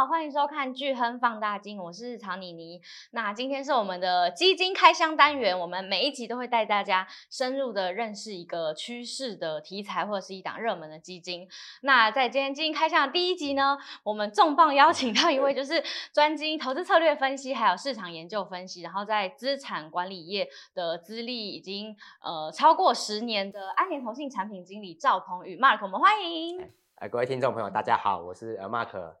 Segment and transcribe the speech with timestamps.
[0.00, 2.80] 好，欢迎收看巨亨放大镜，我是曹妮妮。
[3.10, 11.46] 那今天是我们的基金开箱单元，我们每一集都会带大家深入的认识一个趋势的题材或者是一档热门的基金。
[11.82, 26.70] 那在今天基金开箱的第一集呢，我们重磅邀请到一位就是专精投资策略分析，还有市场研究分析，然后在资产管理业的资历已经呃超过十年的安联投信产品经理赵鹏宇 Mark，我们欢迎。
[26.94, 29.19] 哎，各位听众朋友，大家好，我是呃 Mark。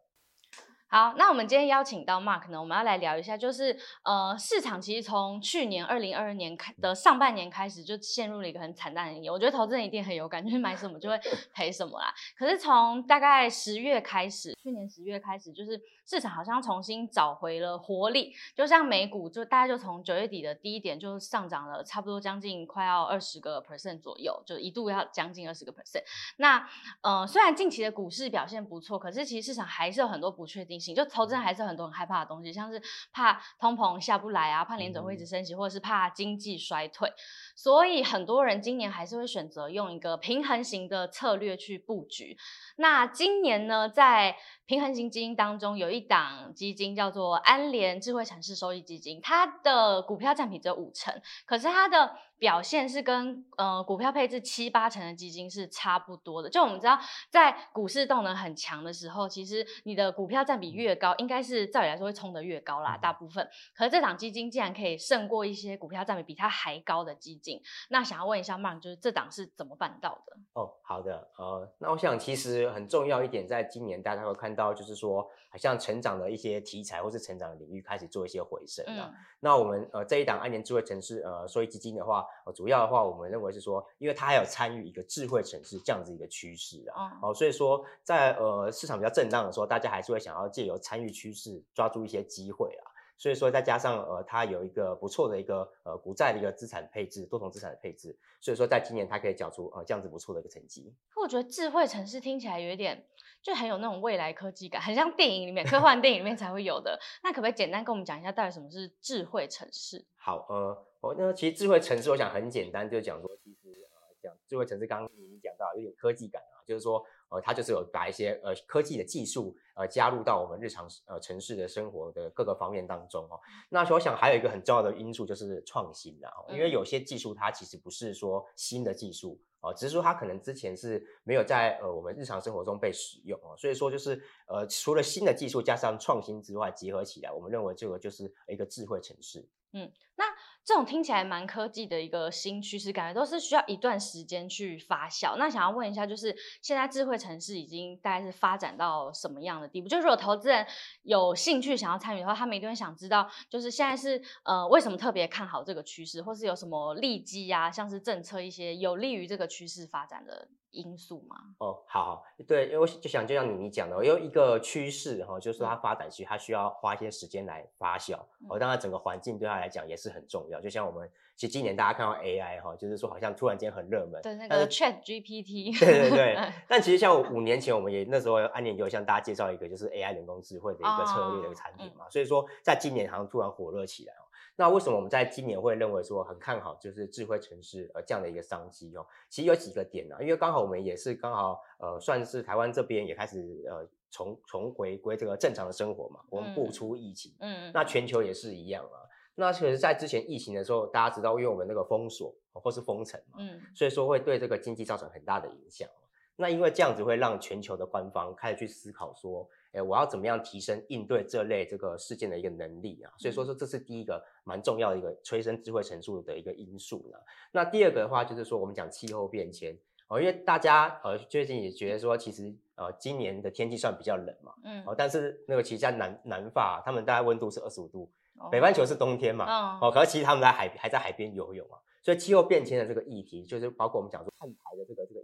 [0.92, 9.32] 好，那我们今天邀请到 Mark 呢，我们要来聊一下，就是呃，市场其实从去年二零二二年开的上半年开始就陷入了一个很惨淡的年。
[9.32, 11.16] 我觉得投资人一定很有感，就是买什么就会
[11.54, 12.12] 赔什么啦。
[12.36, 26.02] 可是从大概十月开始，去年十月开始，就是市场好像重新找回了活力，就像美股，就大概就从九月底的低点就上涨了差不多将近快要二十个 percent 左右，就一度要将近二十个 percent。
[26.38, 26.68] 那
[27.02, 30.94] 呃，虽然近期的股市表现不错，可是其实市场还是有很多不确定性。
[30.94, 37.12] 就投资人还是很多很害怕的东西，像是怕通膨下不来啊，怕联准会一直升息，或者是怕经济衰退，
[37.54, 42.36] 所以很多人今年还是会选择用一个平衡型的策略去布局。
[42.76, 44.36] 那今年呢，在
[44.66, 56.50] 平衡型基金当中，有一档基金叫做安联智慧城市收益基金，它的股票占比只有五成，可是它的表现是跟呃股票配置七八成的基金是差不多的。
[56.50, 56.98] 就我们知道，
[57.30, 63.48] 在股市动能很强的时候，其实你的股票占比越高，应该是照理来说会冲得越高啦，大部分。
[63.76, 70.36] 可是这档基金竟然可以胜过一些股票占比比它还高的基金，那想要问一下 Mark，就是这档是怎么办到的？
[70.54, 74.70] 哦，好的，呃，那我想其实很重要一点，在今年大家会看到。
[74.80, 79.10] 就是说，好像成长的一些题材或是成长的领域开始做一些回升了。
[79.12, 92.90] 嗯、那我们呃这一档安联智慧城市呃收益基金的话，呃，主要的话我们认为是说，因为它还有参与一个智慧城市这样子一个趋势啊，哦、呃，所以说在呃市场比较震荡的时候，大家还是会想要借由参与趋势，抓住一些机会啊。
[93.18, 100.94] 所以说，再加上呃，它有一个不错的一个呃股债的一个资产配置，多重资产的配置，所以说在今年它可以缴出呃这样子不错的一个成绩。
[101.10, 103.04] 可我觉得智慧城市听起来有一点，
[103.42, 106.98] 就很有那种未来科技感，很像电影里面科幻电影里面才会有的。
[107.22, 110.02] 那可不可以简单跟我们讲一下，到底什么是智慧城市？
[110.16, 117.04] 好，呃，我那其实智慧城市，我想很简单，就讲说，其实呃讲智慧城市，刚刚你讲到有点科技感啊，就是说。
[117.30, 123.38] 呃，它就是有把一些呃科技的技术呃加入到我们日常呃城市的生活的各个方面当中哦。
[123.68, 139.48] 那我想还有一个很重要的因素就是创新的哦，因为有些技术它其实不是说新的技术哦，只是说它可能之前是没有在呃我们日常生活中被使用哦，所以说就是呃除了新的技术加上创新之外，结合起来，我们认为这个就是一个智慧城市。
[139.72, 140.24] 嗯，那。
[140.62, 145.36] 这种听起来蛮科技的一个新趋势，感觉都是需要一段时间去发酵。
[145.36, 149.88] 那想要问一下，就是现在智慧城市已经大概是发展到什么样的地步？
[149.88, 150.64] 就如果投资人
[151.02, 161.36] 有兴趣想要参与的话，他们一定会想知道，就是现在是呃为什么特别看好这个趋势，或是有什么利基啊，像是政策一些有利于这个趋势发展的因素吗？
[161.58, 168.18] 哦，好，好，对，因为我就想就像你你讲的，因为一个趋势哈，就是说它发展其实它需要花一些时间来发酵，
[168.48, 170.60] 哦，当然整个环境对它来讲也是很重要。
[170.60, 176.38] 就像我们其实今年大家看到 AI 哈，就是说好像突然间很热门，对那个 Chat GPT，对对对。
[176.68, 184.29] 但其实像五年前，我们也那时候安联有向大家介绍一个就是 AI 人工智慧的一个策略的一个产品嘛，所以说在今年好像突然火热起来哦。
[184.56, 189.06] 那为什么我们在今年会认为说很看好就是智慧城市呃这样的一个商机哦？
[189.28, 199.06] 其实有几个点啊，因为刚好我们也是刚好呃算是台湾这边也开始呃重重回归这个正常的生活嘛，我们不出疫情，嗯，那全球也是一样啊。
[199.36, 205.88] 那其实，在之前疫情的时候，大家知道，因为我们那个封锁或是封城嘛，嗯，所以说会对这个经济造成很大的影响。
[206.36, 213.12] 那因为这样子会让全球的官方开始去思考说，哎，我要怎么样提升应对这类这个事件的一个能力啊？
[213.18, 217.18] 所以说说这是第一个蛮重要的一个催生智慧城市的一个因素呢。
[217.52, 219.78] 那第二个的话就是说，我们讲气候变迁
[220.08, 228.10] 哦，因为大家呃最近也觉得说，其实呃今年的天气算比较冷嘛，嗯，哦，但是那个其实在南南法，他们大概温度是二十五度。
[228.50, 235.19] 北半球是冬天嘛，哦，可是其实他们在海还在海边游泳啊，所以气候变迁的这个议题，就是包括我们讲说碳排的这个这个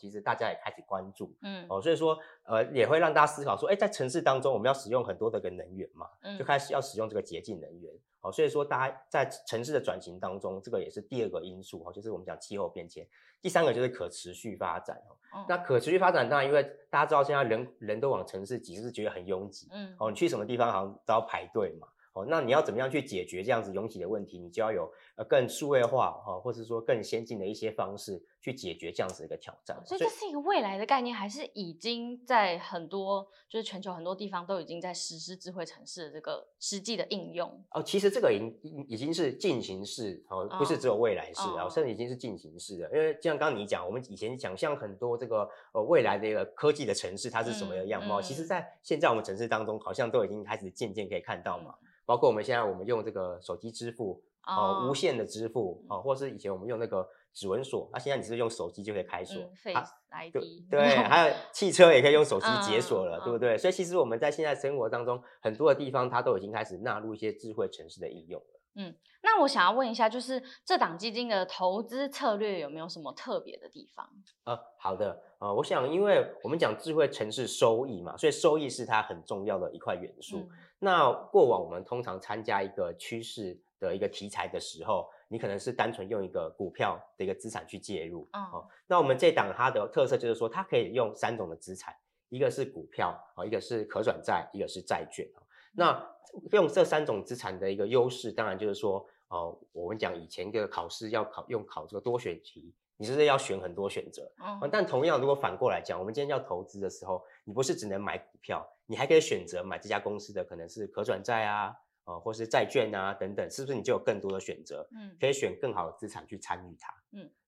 [0.00, 6.38] 其实大家也开始关注，嗯，哦，所以说呃也会让大家思考说，哎，在城市当中我们要使用很多的个能源嘛，嗯。
[6.38, 7.92] 就开始要使用这个洁净能源，
[8.22, 13.06] 哦，所以说大家在城市的转型当中，这个也是第二个因素哈，就是我们讲气候变迁，
[13.42, 14.96] 第三个就是可持续发展
[15.32, 21.86] 哦，那可持续发展当然因为大家知道现在人人都往城市挤，就是觉得很拥挤，嗯，哦，你去什么地方好像都要排队嘛。
[22.12, 24.38] 哦，那你要怎么样去解决这样子拥挤的问题？
[24.38, 29.80] 你就要有呃更数位化哈、哦，或是说更先进的一些方式去解决这样子的一个挑战。
[29.86, 37.64] 所以这是一个未来的概念，还是已经在很多就是全球很多地方都已经在实施智慧城市的这个实际的应用？
[37.70, 42.90] 哦，其实这个已经已经是进行式哦，不是只有未来式啊，甚至已经是进行式的。
[42.92, 48.20] 因为就像刚刚你讲，我们以前想象很多这个呃未来的一个科技的城市，它是什么样貌？
[48.20, 51.72] 嗯嗯、其实，在现在我们城市当中，好像都已经开始渐渐可以看到嘛。
[51.80, 60.34] 嗯包括我们现在我们用这个手机支付哦、呃，无线的支付哦，或是以前我们用那个指纹锁，那、啊、现在你是用手机就可以开锁，嗯、Face ID
[60.68, 63.56] 对，还有 汽车也可以用手机解锁了，对不对？
[63.56, 68.59] 所以其实我们在现在生活当中，很多的地方它都已经开始纳入一些智慧城市的应用了。
[68.74, 74.08] 嗯，那我想要问一下，就是这档基金的投资策略有没有什么特别的地方？
[74.44, 80.38] 呃，好的，呃，我想，因为我们讲智慧城市收益嘛，所以收益是它很重要的一块元素。
[80.38, 80.50] 嗯
[80.82, 88.26] 那过往我们通常参加一个趋势的一个题材的时候，你可能是单纯用一个股票的一个资产去介入。
[88.32, 91.94] 嗯、哦，那我们这档它的特色就是说，它可以用三种的资产，
[92.30, 95.28] 一个是股票啊，一个是可转债，一个是债券。
[95.72, 96.14] 那
[96.52, 102.74] 用这三种资产的一个优势，当然就是说，哦，我们讲以前这个考试要考用考这个多选题。
[102.96, 104.30] 你是不是要选很多选择？
[104.44, 111.74] 嗯，但同样，如果反过来讲，我们今天要投资的时候，你不是只能买股票，你还可以选择买这家公司的可能是可转债啊，
[112.04, 114.86] 啊，或是债券啊等等，是不是你就有更多的选择？
[114.94, 116.92] 嗯，可以选更好的资产去参与它。
[117.12, 117.39] 嗯，那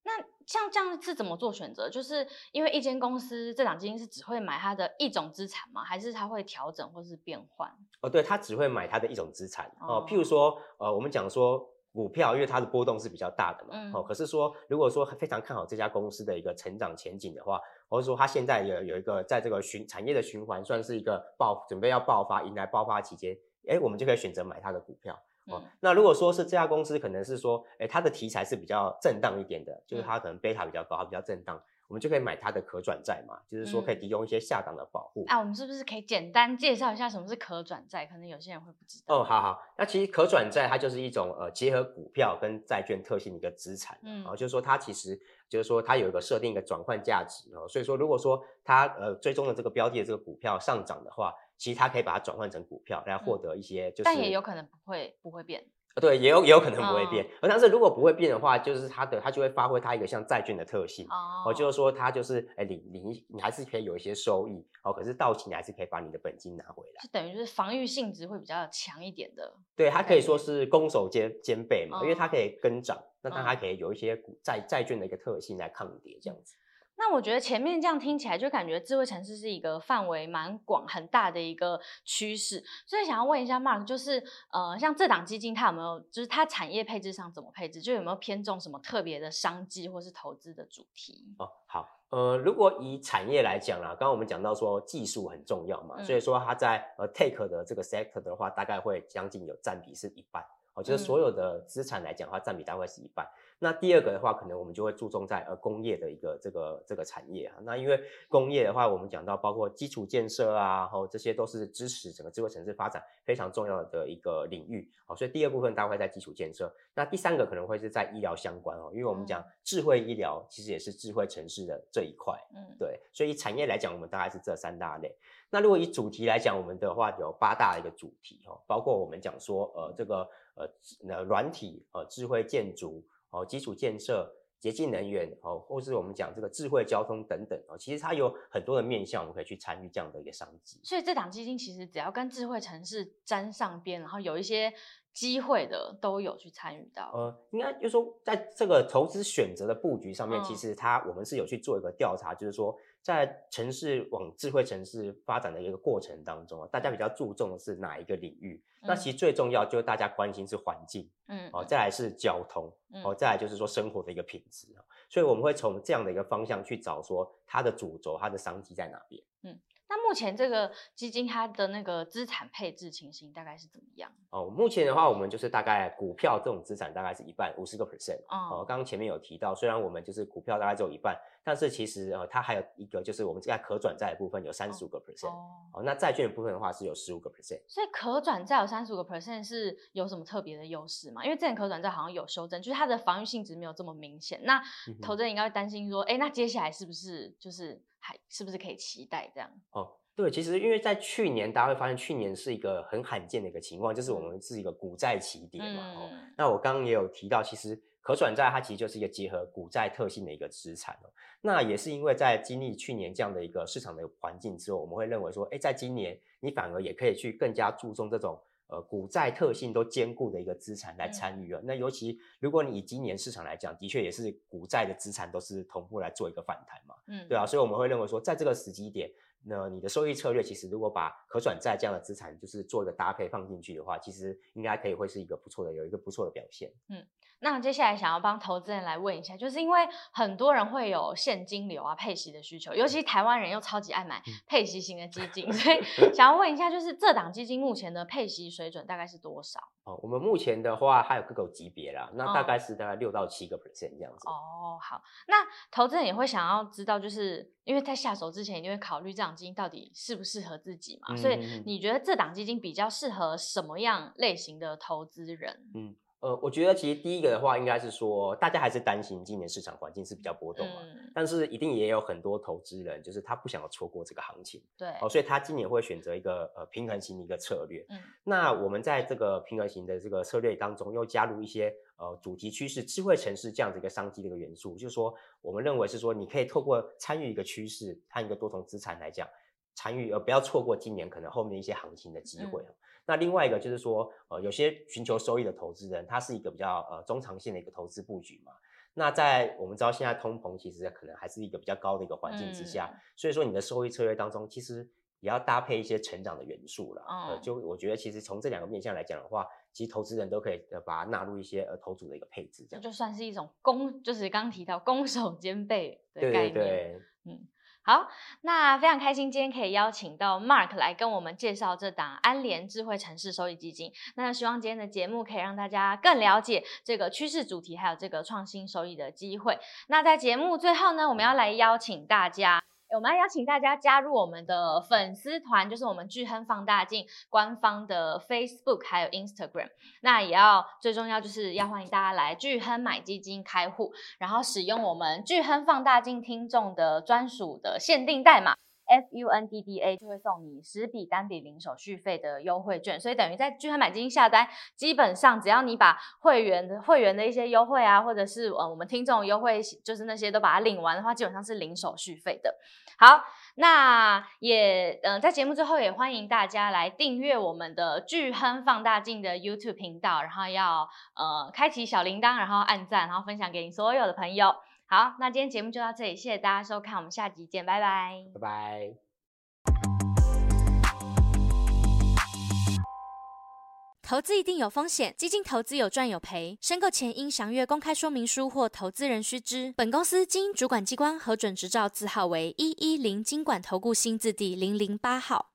[0.52, 1.88] 像这样是怎么做选择？
[1.88, 5.82] 就是因为一间公司这档基金是只会买它的一种资产吗？
[5.82, 7.70] 还是它会调整或是变换？
[8.02, 10.04] 哦，对，它只会买它的一种资产哦。
[10.06, 11.69] 譬如说，呃，我们讲说。
[11.94, 23.37] 股票因为它的波动是比较大的嘛，嗯、哦，可是说如果说非常看好这家公司的一个成长前景的话，或者说它现在有有一个在这个循产业的循环算是一个爆准备要爆发，迎来爆发期间，
[23.69, 25.22] 哎，我们就可以选择买它的股票。
[25.46, 31.60] 哦，嗯、那如果说是这家公司可能是说，哎，它的题材是比较震荡一点的，就是它可能贝塔比较高，它比较震荡。
[31.92, 35.24] 我们就可以买它的可转债嘛，就是说可以提供一些下档的保护。
[35.24, 35.28] 嗯。
[35.28, 38.06] 啊，我们是不是可以简单介绍一下什么是可转债？
[38.06, 39.16] 可能有些人会不知道。
[39.16, 55.62] 哦，好好，那其实可转债它就是一种呃结合股票跟债券特性的一个资产，嗯，然后就是说它其实就是说它有一个设定一个转换价值哦，所以说如果说它呃最终的这个标的的这个股票上涨的话，其实它可以把它转换成股票来获得一些就是，但也有可能不会不会变。
[56.00, 61.06] 对，也有也有可能不会变，而、哦、但是如果不会变的话，就是它的它就会发挥它一个像债券的特性，
[61.44, 76.56] 哦，就是说它就是哎，你你你还是可以有一些收益，哦，可是到期你还是可以把你的本金拿回来，就等于就是防御性质会比较强一点的，对，它可以说是攻守兼兼备嘛，哦、因为它可以跟涨，那它还可以有一些股债债券的一个特性来抗跌这样子。
[77.04, 84.22] 那我觉得前面这样听起来就感觉智慧城市是一个范围蛮广很大的一个趋势，所以想要问一下 Mark，就是
[84.52, 91.34] 呃，像这档基金它有没有，就是它产业配置上怎么配置，就有没有偏重什么特别的商机或是投资的主题？
[91.40, 100.40] 哦，好，呃，如果以产业来讲啦，刚刚我们讲到说技术很重要嘛，嗯、所以说它在呃 Take 的这个 sector 的话，大概会将近有占比是一半。
[100.75, 103.28] 哦，就是所有的资产来讲的话，占比大概是一半。
[103.62, 107.56] 嗯、那第二个的话，可能我们就会注重在呃工业的一个这个这个产业啊。
[107.62, 107.98] 那因为
[108.28, 114.90] 工业的话，我们讲到包括基础建设啊，然后这些都是支持整个智慧城市发展非常重要的一个领域。
[115.06, 116.74] 好，所以第二部分大概会在基础建设。
[116.94, 122.36] 那第三个可能会是在医疗相关哦，因为我们讲智慧医疗其实也是智慧城市的这一块。
[122.54, 123.00] 嗯，对。
[123.12, 125.16] 所以产业来讲，我们大概是这三大类。
[125.50, 130.28] 那如果以主题来讲，我们的话有八大的一个主题哦，包括我们讲说呃这个。
[130.54, 130.69] 呃，
[131.00, 133.02] 那软体呃，智慧建筑
[133.32, 140.79] 哦，基础建设、洁净能源哦，或是我们讲这个智慧交通等等哦，其实它有很多的面向，我们可以去参与这样的一个商机。
[140.84, 144.72] 所以这档基金其实只要跟智慧城市沾上边，然后有一些
[145.12, 147.10] 机会的，都有去参与到。
[147.14, 152.76] 呃，应该就是说，在这个投资选择的布局上面，嗯、其实它我们是有去做一个调查，就是说。
[153.02, 158.62] 在城市往智慧城市发展的一个过程当中啊，大家比较注重的是哪一个领域？
[158.81, 164.69] 嗯、那其实最重要就是大家关心是环境，嗯，哦，再来是交通，嗯、哦，再来就是说生活的一个品质，
[165.08, 169.20] 所以我们会从这样的一个方向去找说它的主轴、它的商机在哪边，
[170.06, 174.10] 目前这个基金它的那个资产配置情形大概是怎么样？
[174.30, 178.18] 哦，目前的话，我们就是大概股票这种资产大概是一半，五十个 percent。
[178.28, 185.28] 哦，刚刚前面有提到，虽然我们就是股票大概只有一半，但是其实呃，它还有一个就是我们在可转债的部分有三十五个 percent。
[185.72, 187.60] 哦，那债券的部分的话是有十五个 percent。
[187.68, 191.22] 所以可转债有三十五个 percent 是有什么特别的优势吗？
[191.24, 194.40] 因为之前可转债好像有修正，就是它的防御性质没有这么明显。
[194.44, 194.62] 那
[195.02, 199.48] 投资人应该会担心说，哎、嗯欸，那接下来是不是就是还是不是可以期待这样？
[199.70, 199.96] 哦。
[200.14, 205.90] 对，其实因为在去年，大家会发现去年是一个很罕见的一个情况，就是我们是一个股债齐跌嘛。
[205.94, 211.08] 嗯、哦，那我刚刚也有提到，其实可转债它其实就是一个结合股债特性的一个资产哦。
[211.40, 218.38] 那也是因为在经历去年这样的一个市场的环境之后，我们会认为说，哎，在今年你反而也可以去更加注重这种。
[218.72, 221.60] 呃，股债特性都兼顾的一个资产来参与了。
[221.60, 226.94] 嗯、那尤其如果你以今年市场来讲，的确也是股债的资产都是同步来做一个反弹嘛。
[227.06, 229.10] 嗯，对啊，所以我们会认为说，在这个时机点，
[229.44, 236.72] 那你的收益策略其实如果把可转债这样的资产就是做一个搭配放进去的话，其实应该可以会是一个不错的，有一个不错的表现。
[236.88, 237.05] 嗯。
[237.43, 239.81] 那接下来想要帮投资人来问一下，就是因为
[240.13, 245.82] 很多人会有现金流啊、配息的需求，尤其台湾人又超级爱买配息型的基金， 所以
[246.15, 249.61] 想要问一下，就是这档基金目前的配息水准大概是多少？
[249.84, 254.29] 哦，我们目前的话还有各个级别啦，那大概是大概六到七个 percent 这样子。
[254.29, 255.34] 哦，好，那
[255.72, 265.61] 投资人也会想要知道，就是因为在下手之前一定会考虑这档基金到底适不适合自己嘛，嗯、所以你觉得这档基金比较适合什么样类型的投资人？
[265.75, 265.96] 嗯。
[266.22, 277.84] 呃，我觉得其实第一个的话，应该是说大家还是担心今年市场环境是比较波动嘛，嗯、但是一定也有很多投资人，就是他不想要错过这个行情，对，哦，所以他今年会选择一个呃平衡型的一个策略。
[277.91, 289.29] 嗯，那我们在这个平衡型的这个策略当中，又加入一些呃主题趋势、智慧城市这样子一个商机的一个元素，就是说我们认为是说你可以透过参与一个趋势和一个多重资产来讲。
[289.74, 292.60] 参与，而不要错过今年可能后面一些行情的机会。
[292.60, 292.74] 嗯、
[293.12, 298.52] 那另外一个就是说，呃，有些寻求收益的投资人，他是一个比较呃中长线的一个投资布局嘛。
[298.94, 304.88] 那在我们知道现在通膨其实可能还是一个比较高的一个环境之下，嗯、所以说你的收益策略当中，其实
[305.20, 307.04] 也要搭配一些成长的元素了。
[307.06, 316.54] 嗯、呃，就我觉得其实从这两个面向来讲的话，其实投资人都可以呃把它纳入一些呃投组的一个配置，这样就算是一种攻，就是刚刚提到攻守兼备的概念。
[316.54, 317.46] 对对对，嗯。
[317.84, 318.08] 好，
[318.43, 323.93] 那非常开心，今天可以邀请到 Mark 来跟我们介绍这档安联智慧城市收益基金。
[324.15, 329.58] 那希望今天的节目可以让大家更了解这个趋势主题，还有这个创新收益的机会。
[329.89, 332.62] 那在节目最后呢，我们要来邀请大家。
[332.94, 339.70] 我们要邀请大家加入我们的粉丝团，就是我们巨亨放大镜官方的 Facebook 还有 Instagram。
[340.03, 348.55] 那也要最重要就是要欢迎大家来巨亨买基金开户，然后使用我们巨亨放大镜听众的专属的限定代码
[349.11, 353.01] FUNDDA，就会送你十笔单笔零手续费的优惠券。
[353.01, 354.46] 所以等于在聚亨买基金下单，
[354.77, 362.55] 基本上只要你把会员的会员的一些优惠啊，或者是呃我们听众优惠，就是那些都把它领完的话，基本上是零手续费的。
[362.99, 374.55] 好，那也嗯、在节目最后也欢迎大家来订阅我们的巨亨放大镜的 YouTube 频道，然后要呃开启小铃铛，然后按赞，然后分享给你所有的朋友。
[374.93, 378.93] 好，那今天节目就到这里，谢谢大家收看，我们下集见，拜拜，拜拜。
[384.03, 389.72] 投资一定有风险，基金投资有赚有赔，申购前应详阅公开说明书或投资人须知。
[389.75, 395.51] 本公司经主管机关核准执照字号为一一零金管投顾新字第零零八号。